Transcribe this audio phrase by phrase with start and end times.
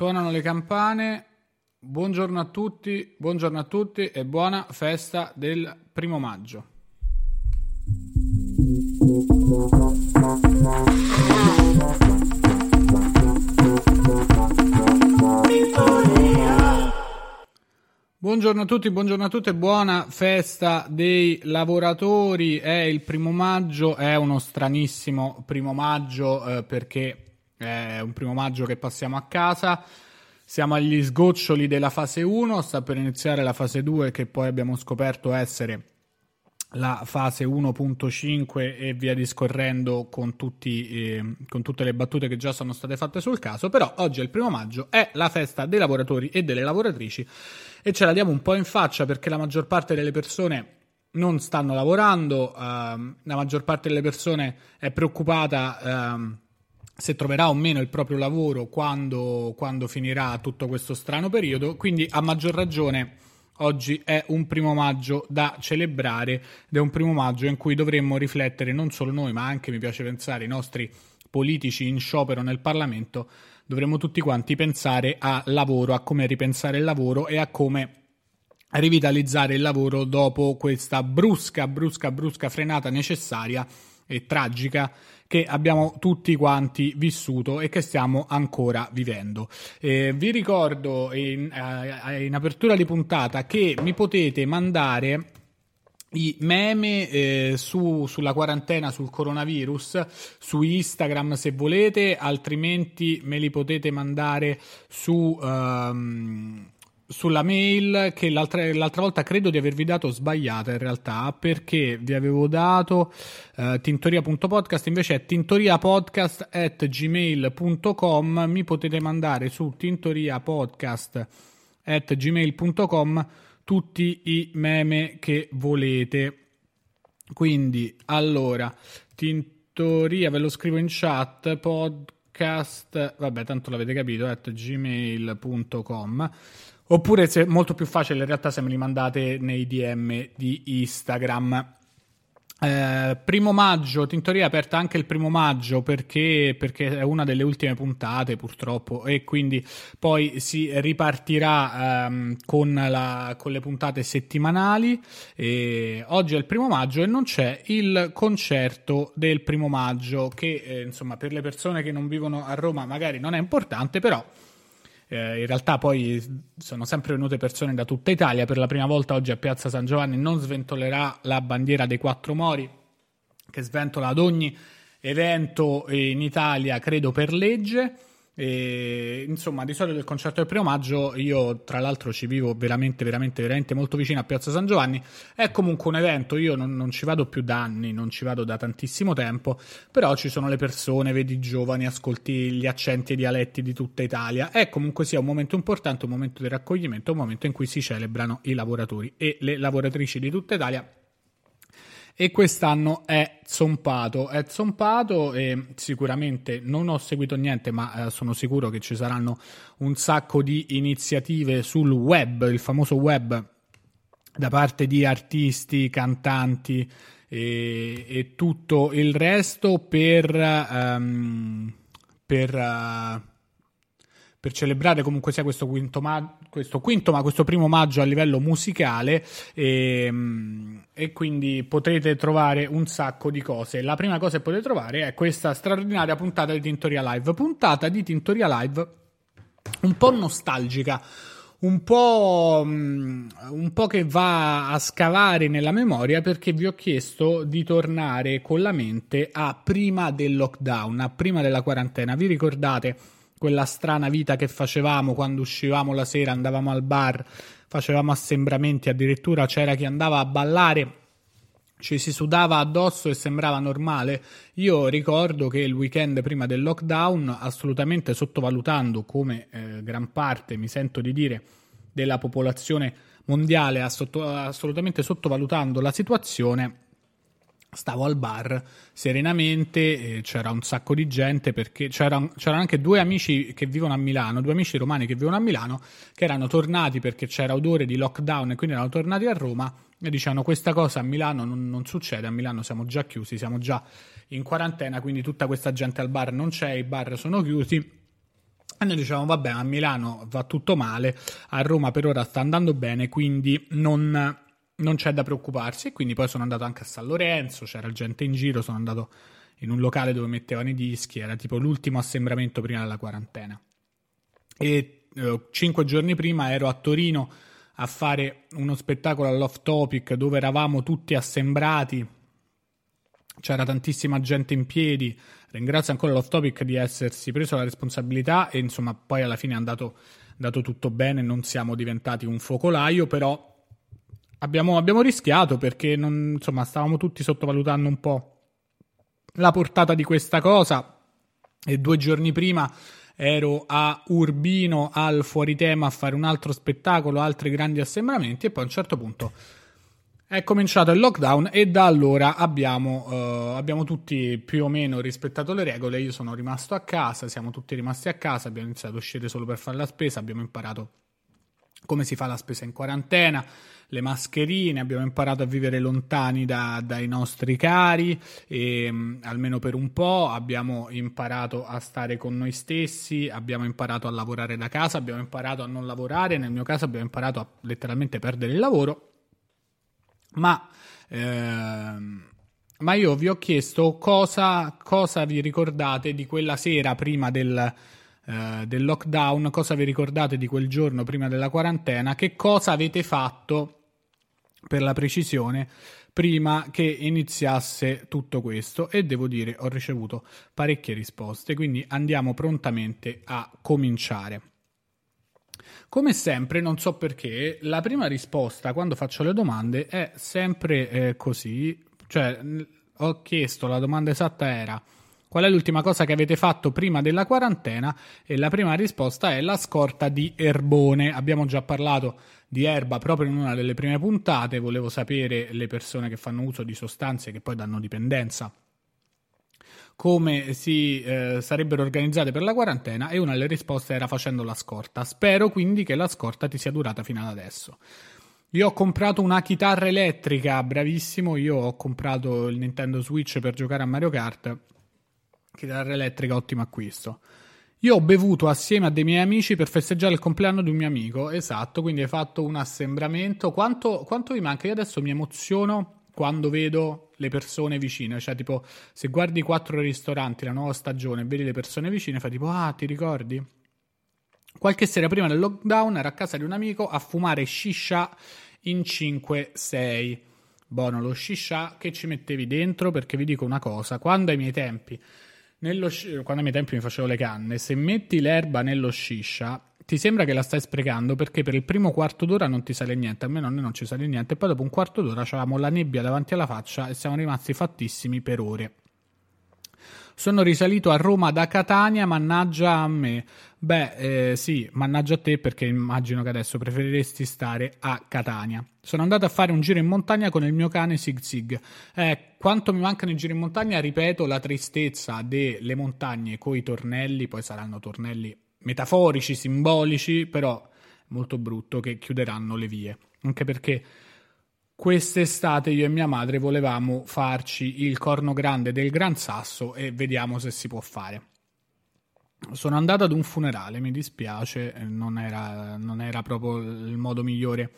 [0.00, 1.26] Suonano le campane.
[1.78, 6.64] Buongiorno a tutti, buongiorno a tutti e buona festa del primo maggio.
[18.16, 22.56] Buongiorno a tutti, buongiorno a tutte, buona festa dei lavoratori.
[22.56, 27.29] È il primo maggio, è uno stranissimo primo maggio eh, perché
[27.66, 29.84] è un primo maggio che passiamo a casa.
[30.44, 34.76] Siamo agli sgoccioli della fase 1, sta per iniziare la fase 2 che poi abbiamo
[34.76, 35.84] scoperto essere
[36.74, 42.52] la fase 1.5 e via discorrendo con, tutti, eh, con, tutte le battute che già
[42.52, 45.78] sono state fatte sul caso, però oggi è il primo maggio, è la festa dei
[45.78, 47.26] lavoratori e delle lavoratrici
[47.82, 50.78] e ce la diamo un po' in faccia perché la maggior parte delle persone
[51.12, 56.38] non stanno lavorando, ehm, la maggior parte delle persone è preoccupata ehm,
[57.00, 62.06] se troverà o meno il proprio lavoro quando, quando finirà tutto questo strano periodo, quindi
[62.10, 63.16] a maggior ragione
[63.58, 68.16] oggi è un primo maggio da celebrare ed è un primo maggio in cui dovremmo
[68.16, 70.90] riflettere non solo noi, ma anche mi piace pensare i nostri
[71.28, 73.30] politici in sciopero nel Parlamento,
[73.64, 77.94] dovremmo tutti quanti pensare a lavoro, a come ripensare il lavoro e a come
[78.72, 83.66] rivitalizzare il lavoro dopo questa brusca, brusca, brusca frenata necessaria
[84.06, 84.92] e tragica
[85.30, 89.48] che abbiamo tutti quanti vissuto e che stiamo ancora vivendo.
[89.78, 95.30] Eh, vi ricordo in, eh, in apertura di puntata che mi potete mandare
[96.14, 100.04] i meme eh, su, sulla quarantena, sul coronavirus,
[100.40, 106.68] su Instagram se volete, altrimenti me li potete mandare su, um,
[107.10, 112.14] sulla mail che l'altra, l'altra, volta credo di avervi dato sbagliata in realtà perché vi
[112.14, 113.12] avevo dato
[113.56, 121.26] uh, tintoria.podcast invece è tintoriapodcast at gmail.com mi potete mandare su tintoriapodcast
[121.82, 123.26] at gmail.com
[123.64, 126.36] tutti i meme che volete.
[127.32, 128.72] Quindi allora
[129.16, 136.30] tintoria ve lo scrivo in chat podcast vabbè tanto l'avete capito at gmail.com
[136.92, 141.74] Oppure è molto più facile in realtà se me li mandate nei DM di Instagram.
[142.62, 147.44] Eh, primo maggio, Tintoria è aperta anche il primo maggio perché, perché, è una delle
[147.44, 149.64] ultime puntate purtroppo e quindi
[149.98, 155.00] poi si ripartirà ehm, con, la, con, le puntate settimanali.
[155.36, 160.60] E oggi è il primo maggio e non c'è il concerto del primo maggio che
[160.66, 164.22] eh, insomma per le persone che non vivono a Roma magari non è importante però
[165.12, 166.24] eh, in realtà poi
[166.56, 168.44] sono sempre venute persone da tutta Italia.
[168.44, 172.32] Per la prima volta oggi a Piazza San Giovanni non sventolerà la bandiera dei quattro
[172.34, 172.70] mori,
[173.50, 174.56] che sventola ad ogni
[175.00, 177.94] evento in Italia, credo per legge.
[178.34, 183.04] E, insomma, di solito il concerto del primo maggio, io tra l'altro ci vivo veramente,
[183.04, 185.02] veramente, veramente molto vicino a Piazza San Giovanni.
[185.34, 188.44] È comunque un evento, io non, non, ci vado più da anni, non ci vado
[188.44, 189.58] da tantissimo tempo,
[189.90, 193.74] però ci sono le persone, vedi i giovani, ascolti gli accenti e i dialetti di
[193.74, 194.50] tutta Italia.
[194.50, 197.82] È comunque sia un momento importante, un momento di raccoglimento, un momento in cui si
[197.82, 200.99] celebrano i lavoratori e le lavoratrici di tutta Italia
[202.20, 204.28] e quest'anno è zompato.
[204.28, 209.38] È zompato e sicuramente non ho seguito niente, ma eh, sono sicuro che ci saranno
[209.78, 213.42] un sacco di iniziative sul web, il famoso web,
[214.36, 216.86] da parte di artisti, cantanti
[217.26, 221.72] e, e tutto il resto per, um,
[222.26, 223.28] per uh,
[224.40, 228.40] per celebrare comunque sia questo quinto, ma- questo quinto, ma questo primo maggio a livello
[228.40, 229.24] musicale
[229.54, 233.80] e, ehm, e, quindi potrete trovare un sacco di cose.
[233.80, 238.02] La prima cosa che potete trovare è questa straordinaria puntata di Tintoria Live, puntata di
[238.02, 238.88] Tintoria Live
[239.82, 241.00] un po' nostalgica.
[241.60, 247.44] Un po', mm, un po' che va a scavare nella memoria perché vi ho chiesto
[247.44, 252.14] di tornare con la mente a prima del lockdown, a prima della quarantena.
[252.14, 252.96] Vi ricordate
[253.40, 257.24] quella strana vita che facevamo quando uscivamo la sera, andavamo al bar,
[257.68, 260.98] facevamo assembramenti, addirittura c'era chi andava a ballare
[261.78, 264.22] ci si sudava addosso e sembrava normale.
[264.56, 270.68] Io ricordo che il weekend prima del lockdown, assolutamente sottovalutando come eh, gran parte, mi
[270.68, 271.42] sento di dire,
[271.90, 272.92] della popolazione
[273.24, 276.89] mondiale, assolutamente sottovalutando la situazione,
[277.72, 278.62] Stavo al bar
[278.92, 283.96] serenamente, c'era un sacco di gente perché c'era, c'erano anche due amici che vivono a
[283.96, 285.80] Milano, due amici romani che vivono a Milano,
[286.12, 289.72] che erano tornati perché c'era odore di lockdown e quindi erano tornati a Roma
[290.02, 293.58] e dicevano questa cosa a Milano non, non succede, a Milano siamo già chiusi, siamo
[293.58, 293.82] già
[294.28, 297.76] in quarantena, quindi tutta questa gente al bar non c'è, i bar sono chiusi.
[297.76, 301.16] E noi dicevamo, vabbè, a Milano va tutto male,
[301.50, 304.38] a Roma per ora sta andando bene, quindi non,
[304.80, 305.88] non c'è da preoccuparsi.
[305.88, 309.10] E quindi poi sono andato anche a San Lorenzo, c'era gente in giro, sono andato
[309.60, 313.60] in un locale dove mettevano i dischi, era tipo l'ultimo assembramento prima della quarantena.
[314.56, 317.30] E eh, cinque giorni prima ero a Torino
[317.74, 322.06] a fare uno spettacolo all'off topic dove eravamo tutti assembrati,
[323.40, 325.18] c'era tantissima gente in piedi.
[325.50, 329.56] Ringrazio ancora l'off topic di essersi preso la responsabilità e insomma poi alla fine è
[329.56, 329.96] andato,
[330.32, 333.49] andato tutto bene, non siamo diventati un focolaio, però
[334.40, 338.34] abbiamo, abbiamo rischiato perché non, insomma stavamo tutti sottovalutando un po'
[339.34, 340.98] la portata di questa cosa
[341.64, 342.70] e due giorni prima
[343.14, 348.62] ero a Urbino al fuoritema a fare un altro spettacolo, altri grandi assembramenti e poi
[348.64, 349.32] a un certo punto
[350.26, 355.52] è cominciato il lockdown e da allora abbiamo, uh, abbiamo, tutti più o meno rispettato
[355.52, 356.00] le regole.
[356.00, 359.44] Io sono rimasto a casa, siamo tutti rimasti a casa, abbiamo iniziato a uscire solo
[359.44, 360.92] per fare la spesa, abbiamo imparato
[361.84, 363.44] come si fa la spesa in quarantena,
[363.90, 369.74] le mascherine, abbiamo imparato a vivere lontani da, dai nostri cari, e, um, almeno per
[369.74, 374.98] un po', abbiamo imparato a stare con noi stessi, abbiamo imparato a lavorare da casa,
[374.98, 379.08] abbiamo imparato a non lavorare, nel mio caso abbiamo imparato a letteralmente perdere il lavoro.
[380.34, 380.68] Ma,
[381.08, 382.22] ehm,
[382.78, 387.74] ma io vi ho chiesto cosa, cosa, vi ricordate di quella sera prima del,
[388.26, 393.02] eh, del lockdown, cosa vi ricordate di quel giorno prima della quarantena, che cosa avete
[393.02, 393.79] fatto
[394.66, 395.68] per la precisione
[396.12, 403.20] prima che iniziasse tutto questo e devo dire ho ricevuto parecchie risposte quindi andiamo prontamente
[403.24, 404.42] a cominciare
[405.88, 411.16] come sempre, non so perché, la prima risposta quando faccio le domande è sempre eh,
[411.16, 411.76] così.
[412.06, 412.40] Cioè,
[412.98, 414.80] ho chiesto, la domanda esatta era
[415.30, 417.96] qual è l'ultima cosa che avete fatto prima della quarantena
[418.26, 421.12] e la prima risposta è la scorta di erbone.
[421.12, 422.18] Abbiamo già parlato
[422.48, 426.64] di erba proprio in una delle prime puntate, volevo sapere le persone che fanno uso
[426.64, 428.52] di sostanze che poi danno dipendenza
[429.94, 434.54] come si eh, sarebbero organizzate per la quarantena e una delle risposte era facendo la
[434.54, 435.04] scorta.
[435.04, 437.76] Spero quindi che la scorta ti sia durata fino ad adesso.
[438.52, 443.82] Io ho comprato una chitarra elettrica, bravissimo, io ho comprato il Nintendo Switch per giocare
[443.84, 444.58] a Mario Kart.
[445.60, 447.20] Chitarra elettrica, ottimo acquisto.
[447.80, 450.86] Io ho bevuto assieme a dei miei amici per festeggiare il compleanno di un mio
[450.86, 453.52] amico, esatto, quindi hai fatto un assembramento.
[453.52, 454.68] Quanto, quanto vi manca?
[454.68, 458.64] Io adesso mi emoziono quando vedo le persone vicine, cioè tipo
[458.94, 462.72] se guardi quattro ristoranti, la nuova stagione, e vedi le persone vicine, fai tipo ah
[462.72, 463.44] ti ricordi?
[464.58, 468.16] Qualche sera prima del lockdown ero a casa di un amico a fumare shisha
[468.60, 470.18] in 5-6.
[470.66, 474.52] Buono lo shisha che ci mettevi dentro perché vi dico una cosa, quando ai miei
[474.52, 474.98] tempi,
[475.60, 475.88] nello,
[476.22, 480.24] quando ai miei tempi mi facevo le canne, se metti l'erba nello shisha ti sembra
[480.24, 483.28] che la stai sprecando perché per il primo quarto d'ora non ti sale niente, a
[483.28, 486.00] me non, non ci sale niente, e poi dopo un quarto d'ora avevamo la nebbia
[486.00, 488.74] davanti alla faccia e siamo rimasti fattissimi per ore.
[490.14, 493.24] Sono risalito a Roma da Catania, mannaggia a me.
[493.62, 498.64] Beh, eh, sì, mannaggia a te perché immagino che adesso preferiresti stare a Catania.
[498.80, 501.60] Sono andato a fare un giro in montagna con il mio cane Sig Sig.
[501.94, 506.62] Eh, quanto mi mancano i giri in montagna, ripeto, la tristezza delle montagne con i
[506.62, 510.66] tornelli, poi saranno tornelli metaforici, simbolici, però
[511.08, 512.96] molto brutto che chiuderanno le vie.
[513.24, 513.84] Anche perché
[514.74, 520.38] quest'estate io e mia madre volevamo farci il corno grande del Gran Sasso e vediamo
[520.38, 521.29] se si può fare.
[522.52, 527.70] Sono andato ad un funerale, mi dispiace, non era, non era proprio il modo migliore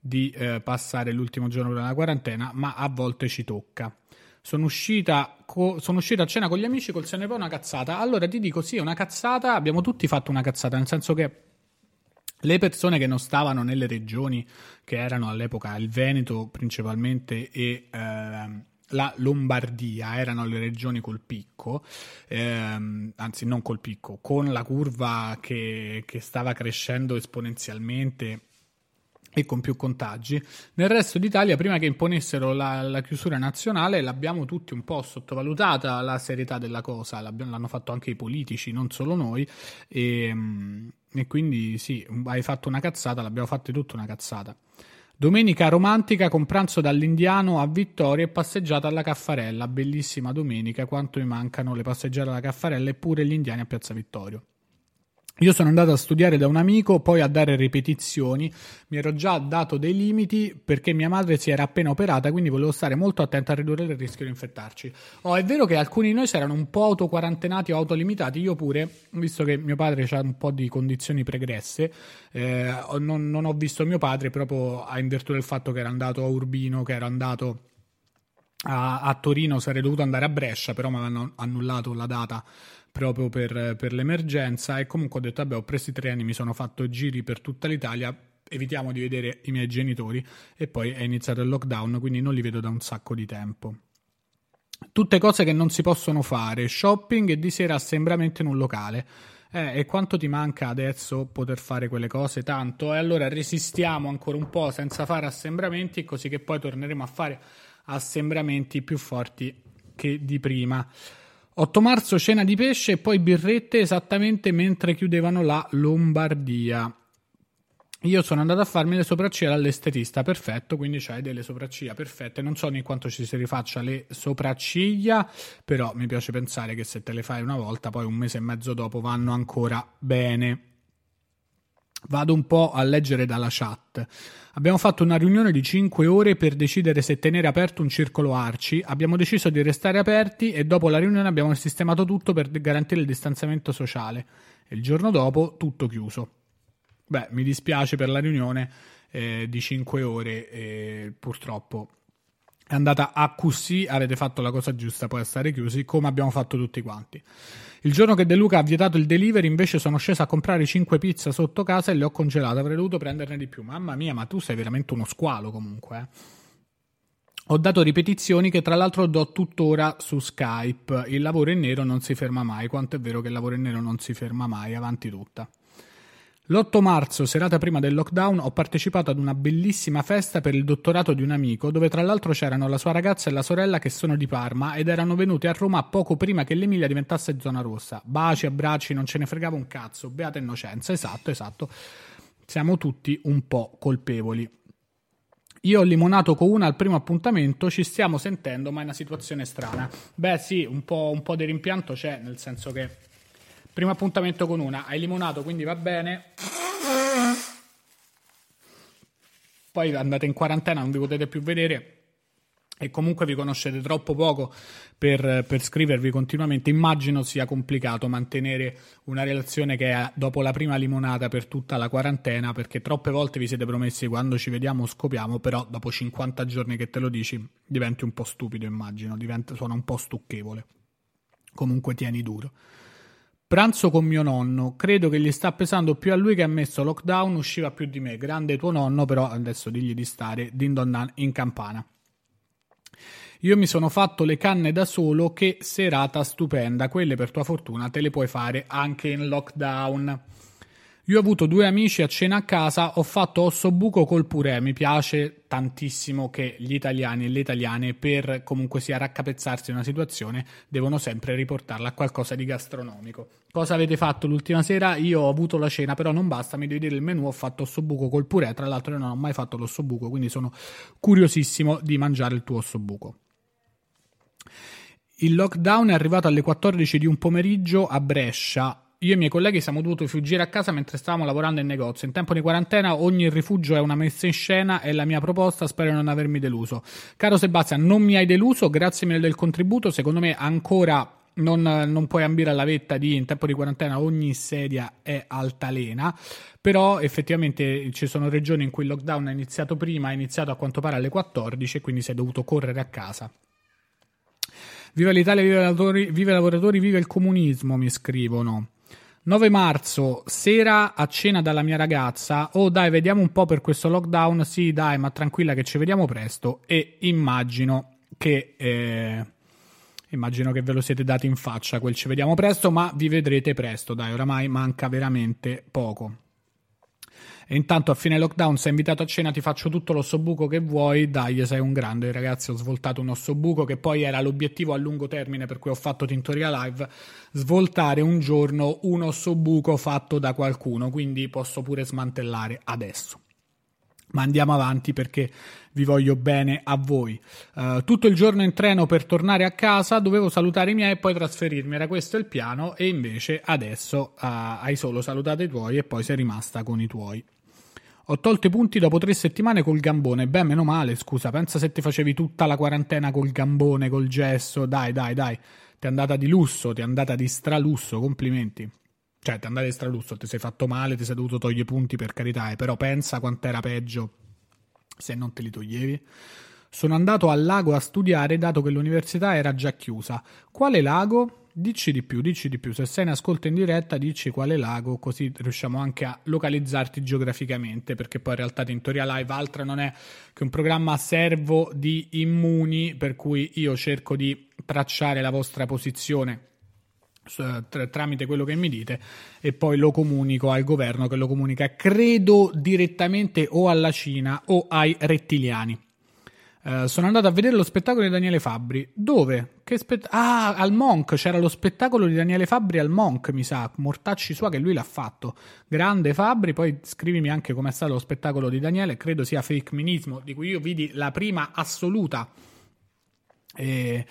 [0.00, 3.94] di eh, passare l'ultimo giorno della quarantena, ma a volte ci tocca.
[4.40, 7.98] Sono uscita, co- sono uscita a cena con gli amici col poi una cazzata.
[7.98, 9.54] Allora ti dico, sì, una cazzata.
[9.54, 11.42] Abbiamo tutti fatto una cazzata, nel senso che
[12.42, 14.46] le persone che non stavano nelle regioni
[14.84, 18.48] che erano all'epoca il Veneto principalmente e eh,
[18.90, 21.84] la Lombardia erano le regioni col picco,
[22.28, 28.42] ehm, anzi non col picco, con la curva che, che stava crescendo esponenzialmente
[29.32, 30.42] e con più contagi.
[30.74, 36.00] Nel resto d'Italia, prima che imponessero la, la, chiusura nazionale, l'abbiamo tutti un po' sottovalutata
[36.00, 39.46] la serietà della cosa, l'hanno fatto anche i politici, non solo noi,
[39.86, 40.34] e,
[41.12, 44.56] e quindi sì, hai fatto una cazzata, l'abbiamo fatta tutta una cazzata.
[45.20, 49.66] Domenica romantica con pranzo dall'Indiano a Vittoria e passeggiata alla Caffarella.
[49.66, 53.94] Bellissima domenica, quanto mi mancano le passeggiate alla Caffarella e pure gli indiani a Piazza
[53.94, 54.44] Vittorio.
[55.40, 58.52] Io sono andato a studiare da un amico, poi a dare ripetizioni,
[58.88, 62.72] mi ero già dato dei limiti perché mia madre si era appena operata, quindi volevo
[62.72, 64.92] stare molto attento a ridurre il rischio di infettarci.
[65.22, 68.56] Oh, è vero che alcuni di noi si erano un po' autoquarantenati o autolimitati, io
[68.56, 71.92] pure, visto che mio padre ha un po' di condizioni pregresse,
[72.32, 76.24] eh, non, non ho visto mio padre proprio in virtù del fatto che era andato
[76.24, 77.62] a Urbino, che era andato
[78.64, 82.44] a, a Torino, sarei dovuto andare a Brescia, però mi avevano annullato la data
[82.90, 86.52] proprio per, per l'emergenza e comunque ho detto vabbè ho preso i treni, mi sono
[86.52, 88.16] fatto giri per tutta l'Italia,
[88.48, 90.24] evitiamo di vedere i miei genitori
[90.56, 93.74] e poi è iniziato il lockdown, quindi non li vedo da un sacco di tempo.
[94.92, 99.06] Tutte cose che non si possono fare, shopping e di sera assembramento in un locale.
[99.50, 102.42] Eh, e quanto ti manca adesso poter fare quelle cose?
[102.42, 102.94] Tanto.
[102.94, 107.40] E allora resistiamo ancora un po' senza fare assembramenti, così che poi torneremo a fare
[107.84, 109.62] assembramenti più forti
[109.94, 110.86] che di prima.
[111.60, 116.94] 8 marzo cena di pesce e poi birrette esattamente mentre chiudevano la Lombardia.
[118.02, 122.42] Io sono andato a farmi le sopracciglia dall'estetista, perfetto, quindi c'hai delle sopracciglia perfette.
[122.42, 125.28] Non so né quanto ci si rifaccia le sopracciglia,
[125.64, 128.40] però mi piace pensare che se te le fai una volta, poi un mese e
[128.40, 130.67] mezzo dopo vanno ancora bene.
[132.06, 134.06] Vado un po' a leggere dalla chat.
[134.54, 138.82] Abbiamo fatto una riunione di 5 ore per decidere se tenere aperto un circolo arci.
[138.84, 143.06] Abbiamo deciso di restare aperti e dopo la riunione abbiamo sistemato tutto per garantire il
[143.06, 144.26] distanziamento sociale.
[144.68, 146.30] E il giorno dopo tutto chiuso.
[147.06, 148.70] Beh, mi dispiace per la riunione
[149.10, 151.88] eh, di 5 ore, eh, purtroppo
[152.68, 156.30] è andata a così, avete fatto la cosa giusta poi a stare chiusi, come abbiamo
[156.30, 157.20] fatto tutti quanti.
[157.82, 160.98] Il giorno che De Luca ha vietato il delivery, invece, sono sceso a comprare 5
[160.98, 162.58] pizze sotto casa e le ho congelate.
[162.58, 163.62] Avrei dovuto prenderne di più.
[163.62, 165.98] Mamma mia, ma tu sei veramente uno squalo comunque.
[165.98, 166.06] Eh.
[167.46, 171.04] Ho dato ripetizioni che tra l'altro do tuttora su Skype.
[171.06, 172.68] Il lavoro in nero non si ferma mai.
[172.68, 175.48] Quanto è vero che il lavoro in nero non si ferma mai, avanti tutta.
[176.50, 181.12] L'8 marzo, serata prima del lockdown, ho partecipato ad una bellissima festa per il dottorato
[181.12, 184.16] di un amico, dove tra l'altro c'erano la sua ragazza e la sorella che sono
[184.16, 188.00] di Parma ed erano venuti a Roma poco prima che l'Emilia diventasse zona rossa.
[188.02, 190.90] Baci, abbracci, non ce ne fregava un cazzo, beata innocenza.
[190.90, 191.68] Esatto, esatto.
[192.46, 194.50] Siamo tutti un po' colpevoli.
[195.62, 199.44] Io ho limonato con una al primo appuntamento, ci stiamo sentendo, ma è una situazione
[199.44, 199.86] strana.
[200.14, 202.88] Beh, sì, un po', un po' di rimpianto c'è, nel senso che
[203.78, 206.32] Primo appuntamento con una, hai limonato, quindi va bene.
[209.70, 211.98] Poi andate in quarantena, non vi potete più vedere
[212.76, 214.52] e comunque vi conoscete troppo poco
[214.98, 216.70] per, per, scrivervi continuamente.
[216.70, 221.88] Immagino sia complicato mantenere una relazione che è dopo la prima limonata per tutta la
[221.88, 226.76] quarantena, perché troppe volte vi siete promessi quando ci vediamo scopiamo, però dopo 50 giorni
[226.76, 230.66] che te lo dici diventi un po' stupido, immagino, diventa, suona un po' stucchevole.
[231.54, 232.50] Comunque tieni duro.
[233.48, 236.84] Pranzo con mio nonno, credo che gli sta pesando più a lui che ha messo
[236.84, 238.18] lockdown, usciva più di me.
[238.18, 241.82] Grande tuo nonno, però adesso digli di stare din don dan in campana.
[243.40, 246.90] Io mi sono fatto le canne da solo, che serata stupenda.
[246.90, 250.22] Quelle per tua fortuna te le puoi fare anche in lockdown.
[251.08, 254.74] Io ho avuto due amici a cena a casa, ho fatto ossobuco col purè, mi
[254.74, 260.44] piace tantissimo che gli italiani e le italiane per comunque sia raccapezzarsi in una situazione
[260.68, 263.28] devono sempre riportarla a qualcosa di gastronomico.
[263.50, 264.96] Cosa avete fatto l'ultima sera?
[264.96, 267.62] Io ho avuto la cena, però non basta, mi devi dire il menù, ho fatto
[267.62, 270.52] ossobuco col purè, tra l'altro io non ho mai fatto l'ossobuco, quindi sono
[271.00, 273.16] curiosissimo di mangiare il tuo ossobuco.
[275.20, 279.30] Il lockdown è arrivato alle 14 di un pomeriggio a Brescia io e i miei
[279.30, 282.08] colleghi siamo dovuti fuggire a casa mentre stavamo lavorando in negozio.
[282.08, 285.68] In tempo di quarantena ogni rifugio è una messa in scena e la mia proposta
[285.68, 286.82] spero di non avermi deluso.
[287.16, 289.92] Caro Sebastian, non mi hai deluso, grazie mille del contributo.
[289.92, 294.34] Secondo me ancora non, non, puoi ambire alla vetta di in tempo di quarantena ogni
[294.34, 296.12] sedia è altalena,
[296.60, 300.56] però effettivamente ci sono regioni in cui il lockdown è iniziato prima, è iniziato a
[300.56, 303.30] quanto pare alle 14 e quindi sei dovuto correre a casa.
[304.94, 308.70] Viva l'Italia, viva i lavoratori, viva, i lavoratori, viva il comunismo, mi scrivono.
[309.22, 312.50] 9 marzo, sera a cena dalla mia ragazza.
[312.54, 314.44] Oh, dai, vediamo un po' per questo lockdown.
[314.44, 316.60] Sì, dai, ma tranquilla che ci vediamo presto.
[316.66, 318.54] E immagino che.
[318.56, 319.26] Eh,
[320.10, 323.52] immagino che ve lo siete dati in faccia quel ci vediamo presto, ma vi vedrete
[323.54, 323.94] presto.
[323.94, 326.27] Dai, oramai manca veramente poco.
[327.50, 331.08] E intanto a fine lockdown sei invitato a cena, ti faccio tutto l'ossobuco che vuoi.
[331.08, 332.50] Dai, sei un grande, ragazzi.
[332.50, 336.04] Ho svoltato un ossobuco che poi era l'obiettivo a lungo termine per cui ho fatto
[336.04, 336.86] Tintoria Live.
[337.32, 340.90] Svoltare un giorno un ossobuco fatto da qualcuno.
[340.90, 343.18] Quindi posso pure smantellare adesso.
[344.10, 345.30] ma andiamo avanti perché
[345.72, 347.18] vi voglio bene a voi.
[347.54, 350.96] Uh, tutto il giorno in treno per tornare a casa, dovevo salutare i miei e
[350.96, 355.78] poi trasferirmi, era questo il piano e invece adesso uh, hai solo salutato i tuoi
[355.78, 357.24] e poi sei rimasta con i tuoi.
[358.10, 360.26] Ho tolto i punti dopo tre settimane col gambone.
[360.26, 361.28] Beh, meno male, scusa.
[361.30, 364.64] Pensa se ti facevi tutta la quarantena col gambone, col gesso.
[364.64, 365.36] Dai, dai, dai.
[365.36, 368.00] Ti è andata di lusso, ti è andata di stralusso.
[368.00, 368.66] Complimenti.
[369.20, 371.96] Cioè, ti è andata di stralusso, ti sei fatto male, ti sei dovuto togliere punti
[371.96, 372.50] per carità.
[372.50, 374.10] Eh, però pensa quant'era peggio
[374.96, 376.02] se non te li toglievi.
[376.70, 380.22] Sono andato al lago a studiare dato che l'università era già chiusa.
[380.50, 381.47] Quale lago?
[381.60, 382.72] Dici di più, dici di più.
[382.72, 387.96] Se sei in ascolto in diretta, dici quale lago, così riusciamo anche a localizzarti geograficamente.
[387.96, 389.92] Perché poi in realtà Tintoria Live Altra non è
[390.32, 395.66] che un programma a servo di immuni, per cui io cerco di tracciare la vostra
[395.66, 396.46] posizione
[397.90, 398.98] tramite quello che mi dite
[399.40, 404.64] e poi lo comunico al governo che lo comunica credo direttamente o alla Cina o
[404.66, 405.87] ai rettiliani
[406.68, 408.86] Uh, sono andato a vedere lo spettacolo di Daniele Fabbri.
[408.92, 409.60] Dove?
[409.64, 411.14] Che spett- ah, al Monk.
[411.14, 413.72] C'era lo spettacolo di Daniele Fabbri al Monk, mi sa.
[413.76, 415.34] Mortacci sua che lui l'ha fatto.
[415.66, 416.52] Grande Fabbri.
[416.52, 418.98] Poi scrivimi anche com'è stato lo spettacolo di Daniele.
[418.98, 422.28] Credo sia Fake Minismo, di cui io vidi la prima assoluta.
[423.56, 424.06] E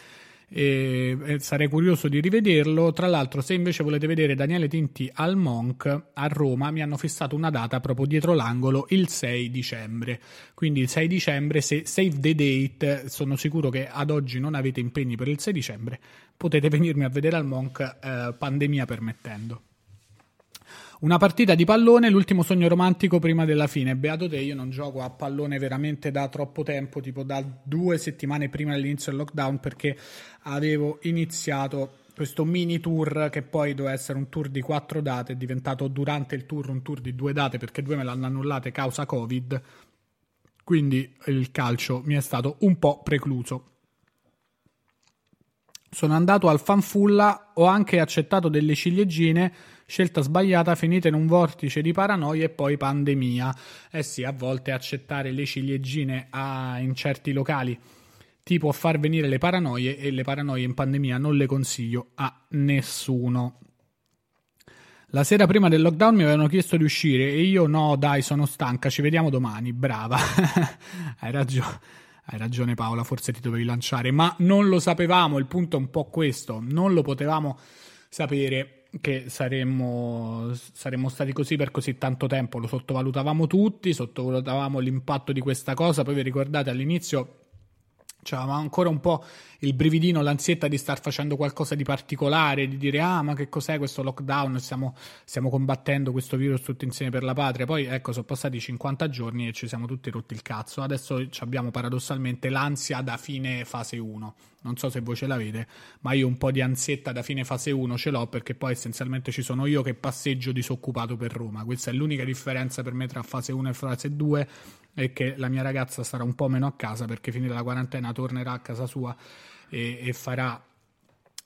[0.50, 2.94] e, sarei curioso di rivederlo.
[2.94, 7.36] Tra l'altro, se invece volete vedere Daniele Tinti al Monk a Roma, mi hanno fissato
[7.36, 10.20] una data proprio dietro l'angolo il 6 dicembre.
[10.54, 14.80] Quindi il 6 dicembre, se save the date, sono sicuro che ad oggi non avete
[14.80, 16.00] impegni per il 6 dicembre,
[16.36, 19.62] potete venirmi a vedere al Monk, eh, pandemia permettendo.
[21.00, 23.96] Una partita di pallone, l'ultimo sogno romantico prima della fine.
[23.96, 28.50] Beato te, io non gioco a pallone veramente da troppo tempo, tipo da due settimane
[28.50, 29.96] prima dell'inizio del lockdown, perché
[30.44, 35.36] avevo iniziato questo mini tour che poi doveva essere un tour di quattro date, è
[35.36, 39.06] diventato durante il tour un tour di due date perché due me l'hanno annullate causa
[39.06, 39.62] Covid.
[40.64, 43.74] Quindi il calcio mi è stato un po' precluso.
[45.92, 49.54] Sono andato al fanfulla, ho anche accettato delle ciliegine
[49.90, 53.56] Scelta sbagliata finita in un vortice di paranoia e poi pandemia.
[53.90, 57.80] Eh sì, a volte accettare le ciliegine a, in certi locali
[58.44, 62.48] ti può far venire le paranoie e le paranoie in pandemia non le consiglio a
[62.50, 63.60] nessuno.
[65.12, 68.46] La sera prima del lockdown mi avevano chiesto di uscire e io no, dai, sono
[68.46, 69.72] stanca, ci vediamo domani.
[69.72, 70.18] Brava.
[71.20, 71.80] Hai ragione.
[72.26, 75.90] Hai ragione Paola, forse ti dovevi lanciare, ma non lo sapevamo, il punto è un
[75.90, 77.58] po' questo, non lo potevamo
[78.10, 85.32] sapere che saremmo, saremmo, stati così per così tanto tempo, lo sottovalutavamo tutti, sottovalutavamo l'impatto
[85.32, 87.47] di questa cosa, poi vi ricordate all'inizio
[88.24, 89.24] c'avevamo ancora un po'
[89.60, 93.78] il brividino, l'ansietta di star facendo qualcosa di particolare, di dire ah ma che cos'è
[93.78, 98.26] questo lockdown, stiamo, stiamo combattendo questo virus tutti insieme per la patria, poi ecco sono
[98.26, 103.18] passati 50 giorni e ci siamo tutti rotti il cazzo, adesso abbiamo paradossalmente l'ansia da
[103.18, 105.68] fine fase 1, non so se voi ce l'avete,
[106.02, 109.32] ma io un po' di ansietta da fine fase 1 ce l'ho perché poi essenzialmente
[109.32, 113.24] ci sono io che passeggio disoccupato per Roma, questa è l'unica differenza per me tra
[113.24, 114.48] fase 1 e fase 2
[115.00, 118.12] e che la mia ragazza starà un po' meno a casa perché finita la quarantena
[118.12, 119.16] tornerà a casa sua
[119.70, 120.60] e, e farà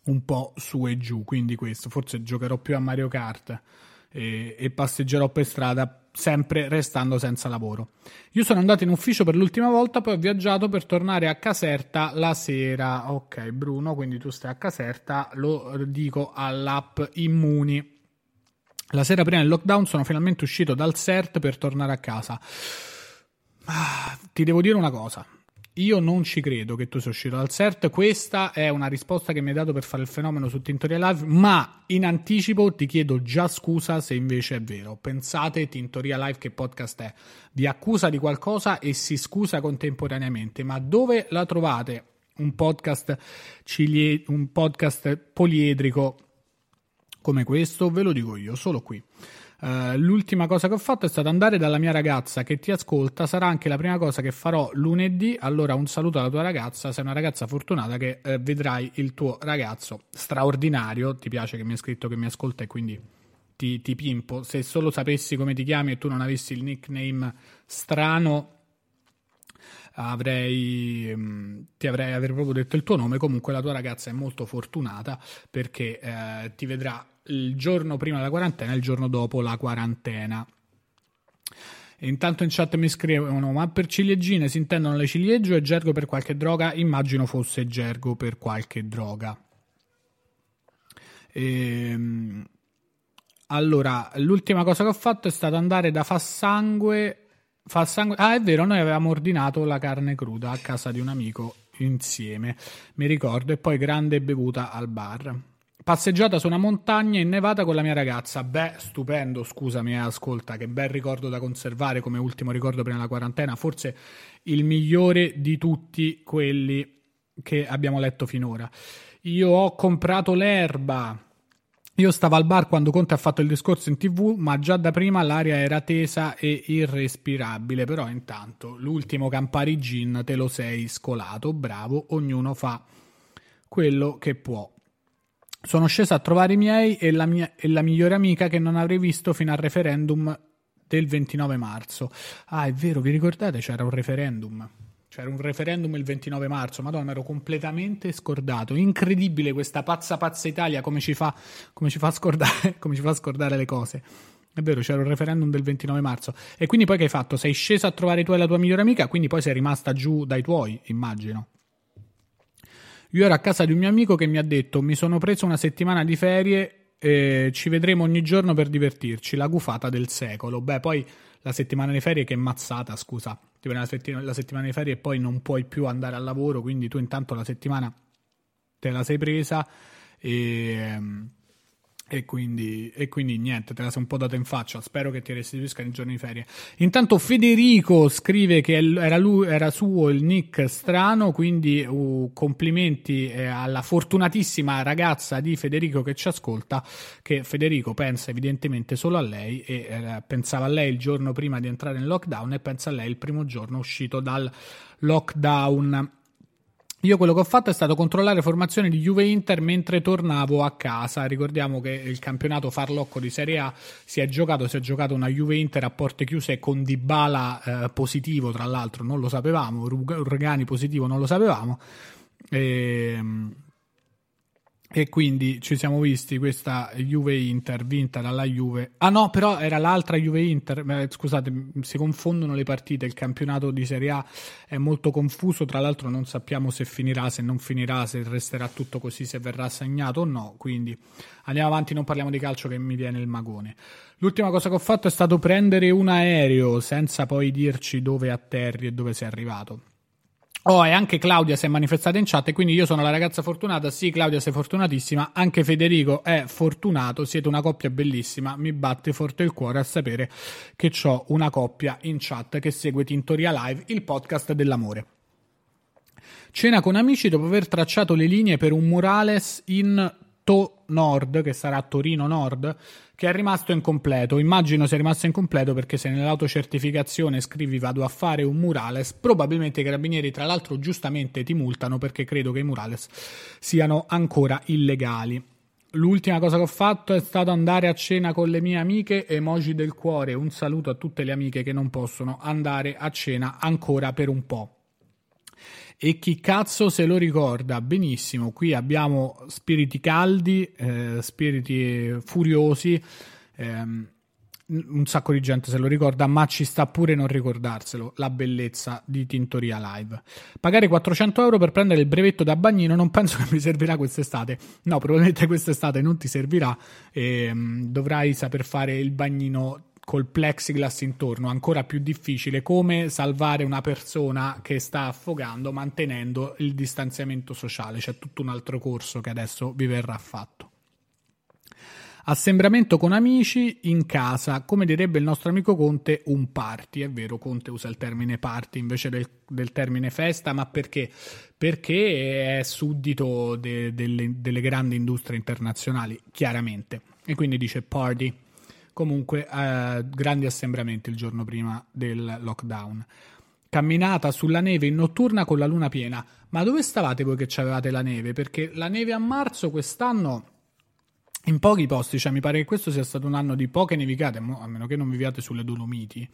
[0.06, 1.26] un po' su e giù.
[1.26, 3.62] Quindi questo, forse giocherò più a Mario Kart
[4.10, 7.90] e, e passeggerò per strada sempre restando senza lavoro.
[8.32, 12.12] Io sono andato in ufficio per l'ultima volta, poi ho viaggiato per tornare a Caserta
[12.14, 13.12] la sera.
[13.12, 18.00] Ok, Bruno, quindi tu stai a Caserta, lo dico all'app Immuni.
[18.94, 22.40] La sera prima del lockdown sono finalmente uscito dal CERT per tornare a casa.
[23.66, 25.26] Ah, ti devo dire una cosa.
[25.76, 27.90] Io non ci credo che tu sia uscito dal CERT.
[27.90, 31.26] Questa è una risposta che mi hai dato per fare il fenomeno su Tintoria Live.
[31.26, 34.98] Ma in anticipo ti chiedo già scusa se invece è vero.
[34.98, 37.14] Pensate, Tintoria Live, che podcast è?
[37.54, 40.64] Vi accusa di qualcosa e si scusa contemporaneamente.
[40.64, 42.06] Ma dove la trovate?
[42.38, 43.18] Un podcast,
[43.64, 46.18] cilie- un podcast poliedrico
[47.22, 47.90] come questo?
[47.90, 49.02] Ve lo dico io, solo qui.
[49.62, 53.28] Uh, l'ultima cosa che ho fatto è stata andare dalla mia ragazza che ti ascolta.
[53.28, 55.38] Sarà anche la prima cosa che farò lunedì.
[55.40, 56.92] Allora, un saluto alla tua ragazza.
[56.92, 61.16] Sei una ragazza fortunata che uh, vedrai il tuo ragazzo straordinario.
[61.16, 63.00] Ti piace che mi hai scritto che mi ascolta e quindi
[63.56, 64.42] ti, ti pimpo.
[64.42, 67.36] Se solo sapessi come ti chiami e tu non avessi il nickname
[67.68, 68.56] strano
[69.94, 73.18] avrei, mm, ti avrei, avrei, proprio detto il tuo nome.
[73.18, 75.20] Comunque la tua ragazza è molto fortunata
[75.50, 80.46] perché eh, ti vedrà il giorno prima della quarantena e il giorno dopo la quarantena.
[82.00, 86.06] Intanto in chat mi scrivono: Ma per ciliegine si intendono le ciliegio e gergo per
[86.06, 86.74] qualche droga?
[86.74, 89.40] Immagino fosse gergo per qualche droga.
[91.34, 92.46] Ehm,
[93.48, 97.22] allora, l'ultima cosa che ho fatto è stato andare da Fassangue
[97.64, 98.16] Fa sangue.
[98.18, 102.56] Ah, è vero, noi avevamo ordinato la carne cruda a casa di un amico insieme,
[102.96, 105.51] mi ricordo, e poi grande bevuta al bar.
[105.84, 108.44] Passeggiata su una montagna innevata con la mia ragazza.
[108.44, 113.08] Beh, stupendo, scusami, eh, ascolta, che bel ricordo da conservare come ultimo ricordo prima della
[113.08, 113.96] quarantena, forse
[114.44, 117.00] il migliore di tutti quelli
[117.42, 118.70] che abbiamo letto finora.
[119.22, 121.18] Io ho comprato l'erba.
[121.96, 124.92] Io stavo al bar quando Conte ha fatto il discorso in tv, ma già da
[124.92, 127.86] prima l'aria era tesa e irrespirabile.
[127.86, 131.54] Però intanto l'ultimo Campari Gin te lo sei scolato.
[131.54, 132.84] Bravo, ognuno fa
[133.68, 134.71] quello che può.
[135.64, 138.76] Sono scesa a trovare i miei e la, mia, e la migliore amica che non
[138.76, 140.38] avrei visto fino al referendum
[140.88, 142.10] del 29 marzo.
[142.48, 143.60] Ah, è vero, vi ricordate?
[143.60, 144.70] C'era un referendum.
[145.08, 148.74] C'era un referendum il 29 marzo, madonna, ero completamente scordato.
[148.74, 151.34] Incredibile questa pazza pazza Italia come ci fa,
[151.74, 154.04] come ci fa, scordare, come ci fa scordare le cose.
[154.54, 156.34] È vero, c'era un referendum del 29 marzo.
[156.58, 157.38] E quindi poi che hai fatto?
[157.38, 160.26] Sei scesa a trovare tu e la tua migliore amica, quindi poi sei rimasta giù
[160.26, 161.48] dai tuoi, immagino.
[163.12, 165.46] Io ero a casa di un mio amico che mi ha detto: Mi sono preso
[165.46, 169.36] una settimana di ferie, eh, ci vedremo ogni giorno per divertirci.
[169.36, 170.62] La gufata del secolo.
[170.62, 171.06] Beh, poi
[171.42, 173.32] la settimana di ferie che è mazzata, scusa.
[173.34, 176.24] Ti prendi la, settima- la settimana di ferie e poi non puoi più andare al
[176.24, 177.94] lavoro, quindi tu intanto la settimana
[178.80, 179.68] te la sei presa
[180.18, 181.00] e.
[182.14, 184.82] E quindi, e quindi, niente, te la sei un po' data in faccia.
[184.82, 186.46] Spero che ti restituisca nei giorni di ferie.
[186.80, 193.46] Intanto Federico scrive che era, lui, era suo il nick strano, quindi uh, complimenti eh,
[193.46, 196.86] alla fortunatissima ragazza di Federico che ci ascolta,
[197.22, 201.62] che Federico pensa evidentemente solo a lei e eh, pensava a lei il giorno prima
[201.62, 204.52] di entrare in lockdown e pensa a lei il primo giorno uscito dal
[205.00, 206.20] lockdown.
[207.04, 210.72] Io quello che ho fatto è stato controllare formazioni di Juve Inter mentre tornavo a
[210.72, 211.26] casa.
[211.26, 215.28] Ricordiamo che il campionato farlocco di Serie A si è giocato, si è giocato una
[215.28, 220.64] Juve Inter a porte chiuse con Dybala eh, positivo, tra l'altro non lo sapevamo, Urgani
[220.64, 221.80] positivo non lo sapevamo.
[222.50, 223.54] E, ehm,
[224.94, 228.92] e quindi ci siamo visti questa Juve Inter vinta dalla Juve.
[228.98, 231.08] Ah no, però era l'altra Juve Inter.
[231.10, 233.06] Scusate, si confondono le partite.
[233.06, 234.26] Il campionato di Serie A
[234.68, 235.64] è molto confuso.
[235.64, 239.66] Tra l'altro, non sappiamo se finirà, se non finirà, se resterà tutto così, se verrà
[239.66, 240.56] assegnato o no.
[240.58, 240.98] Quindi
[241.46, 243.76] andiamo avanti, non parliamo di calcio che mi viene il magone.
[244.18, 248.88] L'ultima cosa che ho fatto è stato prendere un aereo senza poi dirci dove atterri
[248.88, 249.84] e dove sei arrivato.
[250.66, 253.42] Oh, e anche Claudia si è manifestata in chat e quindi io sono la ragazza
[253.42, 253.90] fortunata.
[253.90, 255.32] Sì, Claudia, sei fortunatissima.
[255.34, 257.26] Anche Federico è fortunato.
[257.26, 258.56] Siete una coppia bellissima.
[258.58, 260.30] Mi batte forte il cuore a sapere
[260.76, 265.06] che ho una coppia in chat che segue Tintoria Live, il podcast dell'amore.
[266.52, 270.14] Cena con amici dopo aver tracciato le linee per un murales in
[270.44, 272.76] To Nord, che sarà Torino Nord,
[273.16, 274.40] che è rimasto incompleto.
[274.40, 279.84] Immagino sia rimasto incompleto perché se nell'autocertificazione scrivi vado a fare un murales, probabilmente i
[279.84, 283.08] carabinieri tra l'altro giustamente ti multano perché credo che i murales
[283.60, 285.50] siano ancora illegali.
[285.96, 289.76] L'ultima cosa che ho fatto è stato andare a cena con le mie amiche, emoji
[289.76, 294.14] del cuore, un saluto a tutte le amiche che non possono andare a cena ancora
[294.14, 294.81] per un po'.
[296.04, 297.80] E chi cazzo se lo ricorda?
[297.80, 303.00] Benissimo, qui abbiamo spiriti caldi, eh, spiriti furiosi,
[303.58, 304.08] ehm,
[304.66, 309.04] un sacco di gente se lo ricorda, ma ci sta pure non ricordarselo, la bellezza
[309.06, 310.24] di Tintoria Live.
[310.60, 314.58] Pagare 400 euro per prendere il brevetto da bagnino non penso che mi servirà quest'estate.
[314.86, 316.76] No, probabilmente quest'estate non ti servirà
[317.12, 323.80] ehm, dovrai saper fare il bagnino col plexiglass intorno, ancora più difficile come salvare una
[323.80, 328.00] persona che sta affogando mantenendo il distanziamento sociale.
[328.00, 330.70] C'è tutto un altro corso che adesso vi verrà fatto.
[332.26, 337.00] Assembramento con amici in casa, come direbbe il nostro amico Conte, un party.
[337.04, 341.10] È vero, Conte usa il termine party invece del, del termine festa, ma perché?
[341.58, 347.00] Perché è suddito de, delle, delle grandi industrie internazionali, chiaramente.
[347.24, 348.50] E quindi dice party.
[348.94, 353.06] Comunque, eh, grandi assembramenti il giorno prima del lockdown.
[353.70, 356.26] Camminata sulla neve in notturna con la luna piena.
[356.50, 358.34] Ma dove stavate voi che avevate la neve?
[358.34, 360.46] Perché la neve a marzo quest'anno
[361.46, 364.38] in pochi posti, cioè mi pare che questo sia stato un anno di poche nevicate,
[364.38, 366.30] a meno che non viviate sulle Dolomiti.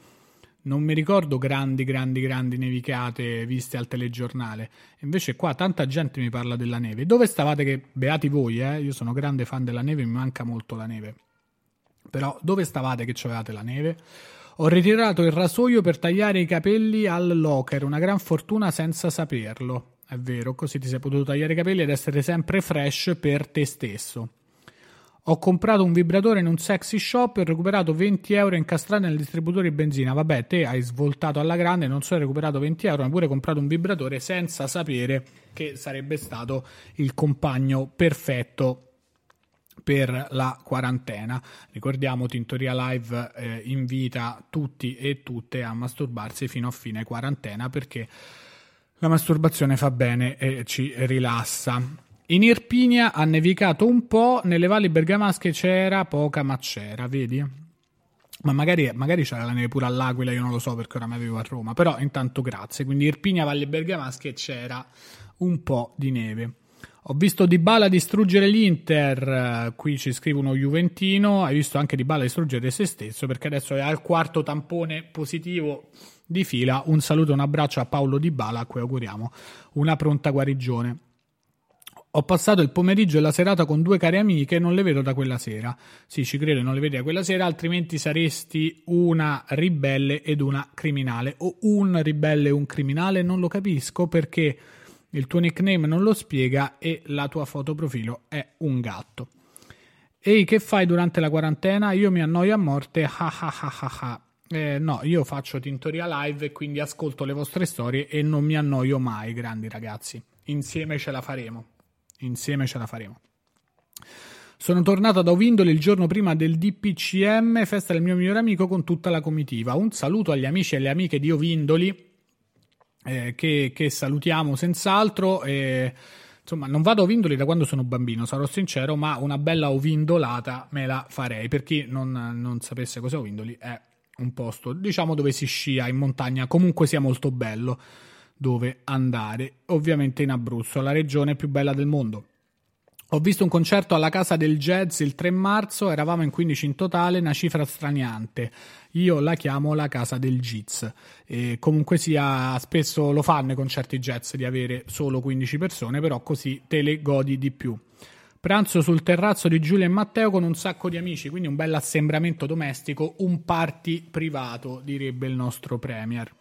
[0.64, 4.70] Non mi ricordo grandi, grandi, grandi nevicate viste al telegiornale.
[5.00, 7.06] Invece qua tanta gente mi parla della neve.
[7.06, 8.82] Dove stavate che beati voi, eh?
[8.82, 11.16] Io sono grande fan della neve, mi manca molto la neve.
[12.10, 13.98] Però dove stavate che avevate la neve?
[14.58, 19.98] Ho ritirato il rasoio per tagliare i capelli al locker, una gran fortuna senza saperlo.
[20.08, 23.66] È vero, così ti sei potuto tagliare i capelli ed essere sempre fresh per te
[23.66, 24.30] stesso.
[25.30, 29.18] Ho comprato un vibratore in un sexy shop e ho recuperato 20 euro incastrati nel
[29.18, 30.14] distributore di benzina.
[30.14, 33.60] Vabbè, te hai svoltato alla grande, non solo hai recuperato 20 euro, ma pure comprato
[33.60, 36.66] un vibratore senza sapere che sarebbe stato
[36.96, 38.87] il compagno perfetto
[39.88, 41.42] per la quarantena.
[41.72, 48.06] Ricordiamo, Tintoria Live eh, invita tutti e tutte a masturbarsi fino a fine quarantena perché
[48.98, 51.82] la masturbazione fa bene e ci rilassa.
[52.26, 57.42] In Irpinia ha nevicato un po', nelle valli bergamasche c'era poca, ma c'era, vedi?
[58.42, 61.16] Ma magari, magari c'era la neve pure all'Aquila, io non lo so perché ora mi
[61.16, 62.84] avevo a Roma, però intanto grazie.
[62.84, 64.86] Quindi Irpinia, Valli Bergamasche c'era
[65.38, 66.52] un po' di neve.
[67.10, 72.70] Ho visto Dybala distruggere l'Inter, qui ci scrive uno Juventino, hai visto anche Dybala distruggere
[72.70, 75.88] se stesso perché adesso è al quarto tampone positivo
[76.26, 76.84] di fila.
[76.88, 79.32] Un saluto e un abbraccio a Paolo Dybala a cui auguriamo
[79.76, 80.98] una pronta guarigione.
[82.12, 85.14] Ho passato il pomeriggio e la serata con due care amiche non le vedo da
[85.14, 85.78] quella sera.
[86.08, 90.72] Sì, ci credo, non le vedi da quella sera, altrimenti saresti una ribelle ed una
[90.74, 91.36] criminale.
[91.38, 94.58] O un ribelle e un criminale, non lo capisco perché
[95.12, 99.28] il tuo nickname non lo spiega e la tua foto profilo è un gatto.
[100.20, 101.92] Ehi, che fai durante la quarantena?
[101.94, 103.04] Io mi annoio a morte.
[103.04, 104.22] Ha ha ha ha ha.
[104.50, 108.58] Eh, no, io faccio Tintoria Live e quindi ascolto le vostre storie e non mi
[108.58, 110.22] annoio mai, grandi ragazzi.
[110.46, 111.66] Insieme ce la faremo.
[112.20, 113.20] Insieme ce la faremo.
[114.60, 118.84] Sono tornato da Ovindoli il giorno prima del DPCM, festa del mio migliore amico con
[118.84, 119.76] tutta la comitiva.
[119.76, 122.07] Un saluto agli amici e alle amiche di Ovindoli,
[123.08, 125.44] eh, che, che, salutiamo senz'altro.
[125.44, 125.94] Eh,
[126.42, 130.68] insomma, non vado a Ovindoli da quando sono bambino, sarò sincero, ma una bella ovindolata
[130.72, 131.48] me la farei.
[131.48, 133.80] Per chi non, non sapesse cos'è Ovindoli, è
[134.18, 137.80] un posto, diciamo, dove si scia in montagna, comunque sia molto bello
[138.40, 142.26] dove andare, ovviamente in Abruzzo, la regione più bella del mondo.
[143.12, 146.76] Ho visto un concerto alla Casa del Jazz il 3 marzo, eravamo in 15 in
[146.76, 148.52] totale, una cifra straniante.
[148.98, 150.84] Io la chiamo la Casa del Jazz.
[151.26, 156.22] E comunque sia, spesso lo fanno i concerti jazz di avere solo 15 persone, però
[156.22, 157.78] così te le godi di più.
[158.40, 161.74] Pranzo sul terrazzo di Giulia e Matteo con un sacco di amici, quindi un bel
[161.74, 166.32] assembramento domestico, un party privato, direbbe il nostro Premier.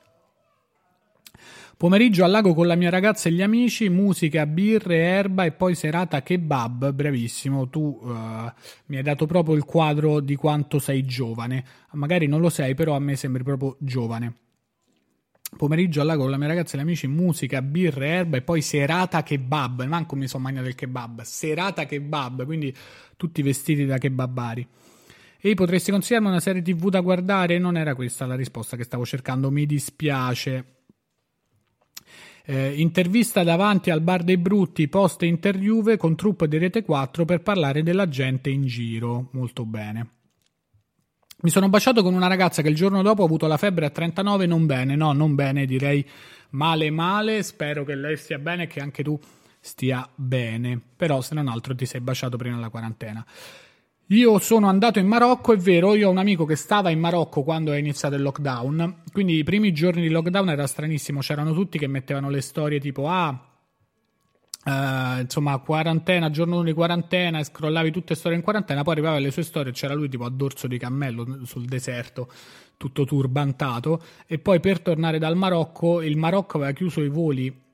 [1.79, 5.75] Pomeriggio al lago con la mia ragazza e gli amici, musica, birre, erba e poi
[5.75, 6.91] serata kebab.
[6.91, 8.51] Bravissimo, tu uh,
[8.87, 11.63] mi hai dato proprio il quadro di quanto sei giovane.
[11.93, 14.37] Magari non lo sei, però a me sembri proprio giovane.
[15.55, 18.63] Pomeriggio al lago con la mia ragazza e gli amici, musica, birre, erba e poi
[18.63, 19.85] serata kebab.
[19.85, 21.21] Manco mi sono mangiato il kebab.
[21.25, 22.75] Serata kebab, quindi
[23.19, 24.67] tutti vestiti da kebabari.
[25.39, 27.59] E potresti consigliarmi una serie tv da guardare?
[27.59, 30.76] Non era questa la risposta che stavo cercando, mi dispiace.
[32.49, 37.43] Eh, intervista davanti al bar dei brutti post interjuve con truppe di Rete 4 per
[37.43, 39.31] parlare della gente in giro.
[39.33, 40.11] Molto bene.
[41.41, 43.91] Mi sono baciato con una ragazza che il giorno dopo ha avuto la febbre a
[43.91, 46.09] 39, non bene, no, non bene, direi
[46.51, 49.19] male male, spero che lei stia bene e che anche tu
[49.61, 53.27] stia bene, però se non altro ti sei baciato prima della quarantena.
[54.11, 57.43] Io sono andato in Marocco, è vero, io ho un amico che stava in Marocco
[57.43, 61.77] quando è iniziato il lockdown, quindi i primi giorni di lockdown era stranissimo, c'erano tutti
[61.77, 63.51] che mettevano le storie tipo ah,
[64.67, 69.15] Uh, insomma, quarantena, giorno di quarantena, e scrollavi tutte le storie in quarantena, poi arrivava
[69.15, 72.29] alle sue storie, c'era lui tipo a dorso di cammello sul deserto,
[72.77, 77.66] tutto turbantato, e poi per tornare dal Marocco, il Marocco aveva chiuso i voli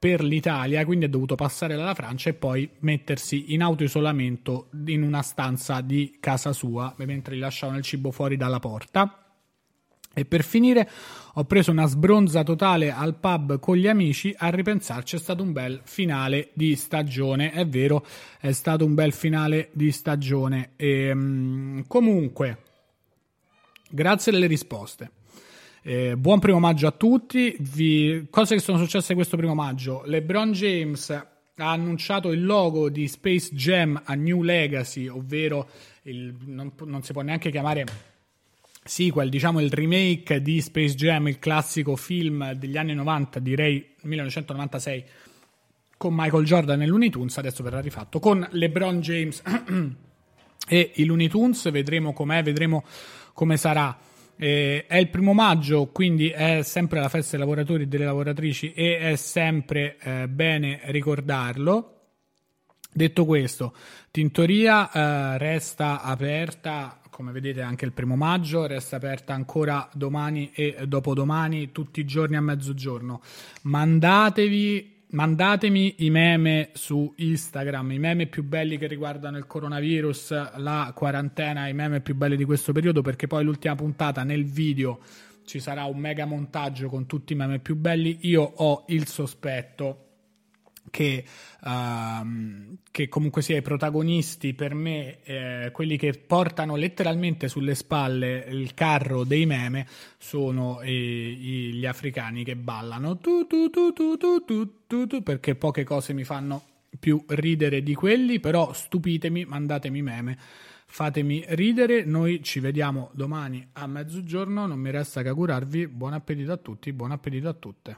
[0.00, 5.20] per l'Italia, quindi è dovuto passare dalla Francia e poi mettersi in autoisolamento in una
[5.20, 9.26] stanza di casa sua mentre gli lasciavano il cibo fuori dalla porta.
[10.14, 10.88] E per finire
[11.34, 15.52] ho preso una sbronza totale al pub con gli amici, a ripensarci è stato un
[15.52, 18.04] bel finale di stagione, è vero,
[18.40, 20.70] è stato un bel finale di stagione.
[20.76, 22.62] E, um, comunque,
[23.90, 25.10] grazie delle risposte.
[25.82, 27.56] Eh, buon primo maggio a tutti.
[27.58, 28.26] Vi...
[28.30, 30.02] Cose che sono successe questo primo maggio.
[30.04, 35.68] LeBron James ha annunciato il logo di Space Jam a New Legacy, ovvero
[36.02, 36.34] il...
[36.46, 37.86] non, non si può neanche chiamare
[38.82, 45.04] sequel, diciamo il remake di Space Jam, il classico film degli anni 90, direi 1996,
[45.96, 49.42] con Michael Jordan e Looney Tunes, adesso verrà rifatto con LeBron James
[50.66, 52.84] e i Looney Tunes, vedremo com'è, vedremo
[53.32, 53.96] come sarà.
[54.42, 58.72] Eh, è il primo maggio, quindi è sempre la festa dei lavoratori e delle lavoratrici
[58.72, 61.96] e è sempre eh, bene ricordarlo.
[62.90, 63.74] Detto questo,
[64.10, 70.86] Tintoria eh, resta aperta, come vedete anche il primo maggio, resta aperta ancora domani e
[70.86, 73.20] dopodomani, tutti i giorni a mezzogiorno.
[73.64, 80.92] Mandatevi mandatemi i meme su Instagram, i meme più belli che riguardano il coronavirus, la
[80.94, 85.00] quarantena, i meme più belli di questo periodo, perché poi l'ultima puntata nel video
[85.44, 88.18] ci sarà un mega montaggio con tutti i meme più belli.
[88.22, 90.09] Io ho il sospetto
[90.90, 91.24] che,
[91.62, 98.44] uh, che, comunque sia i protagonisti, per me, eh, quelli che portano letteralmente sulle spalle
[98.48, 99.86] il carro dei meme,
[100.18, 106.62] sono i, i, gli africani che ballano tu, tu, tu, perché poche cose mi fanno
[106.98, 110.38] più ridere di quelli, però stupitemi, mandatemi meme.
[110.92, 116.50] Fatemi ridere, noi ci vediamo domani a mezzogiorno, non mi resta che augurarvi buon appetito
[116.50, 117.96] a tutti, buon appetito a tutte.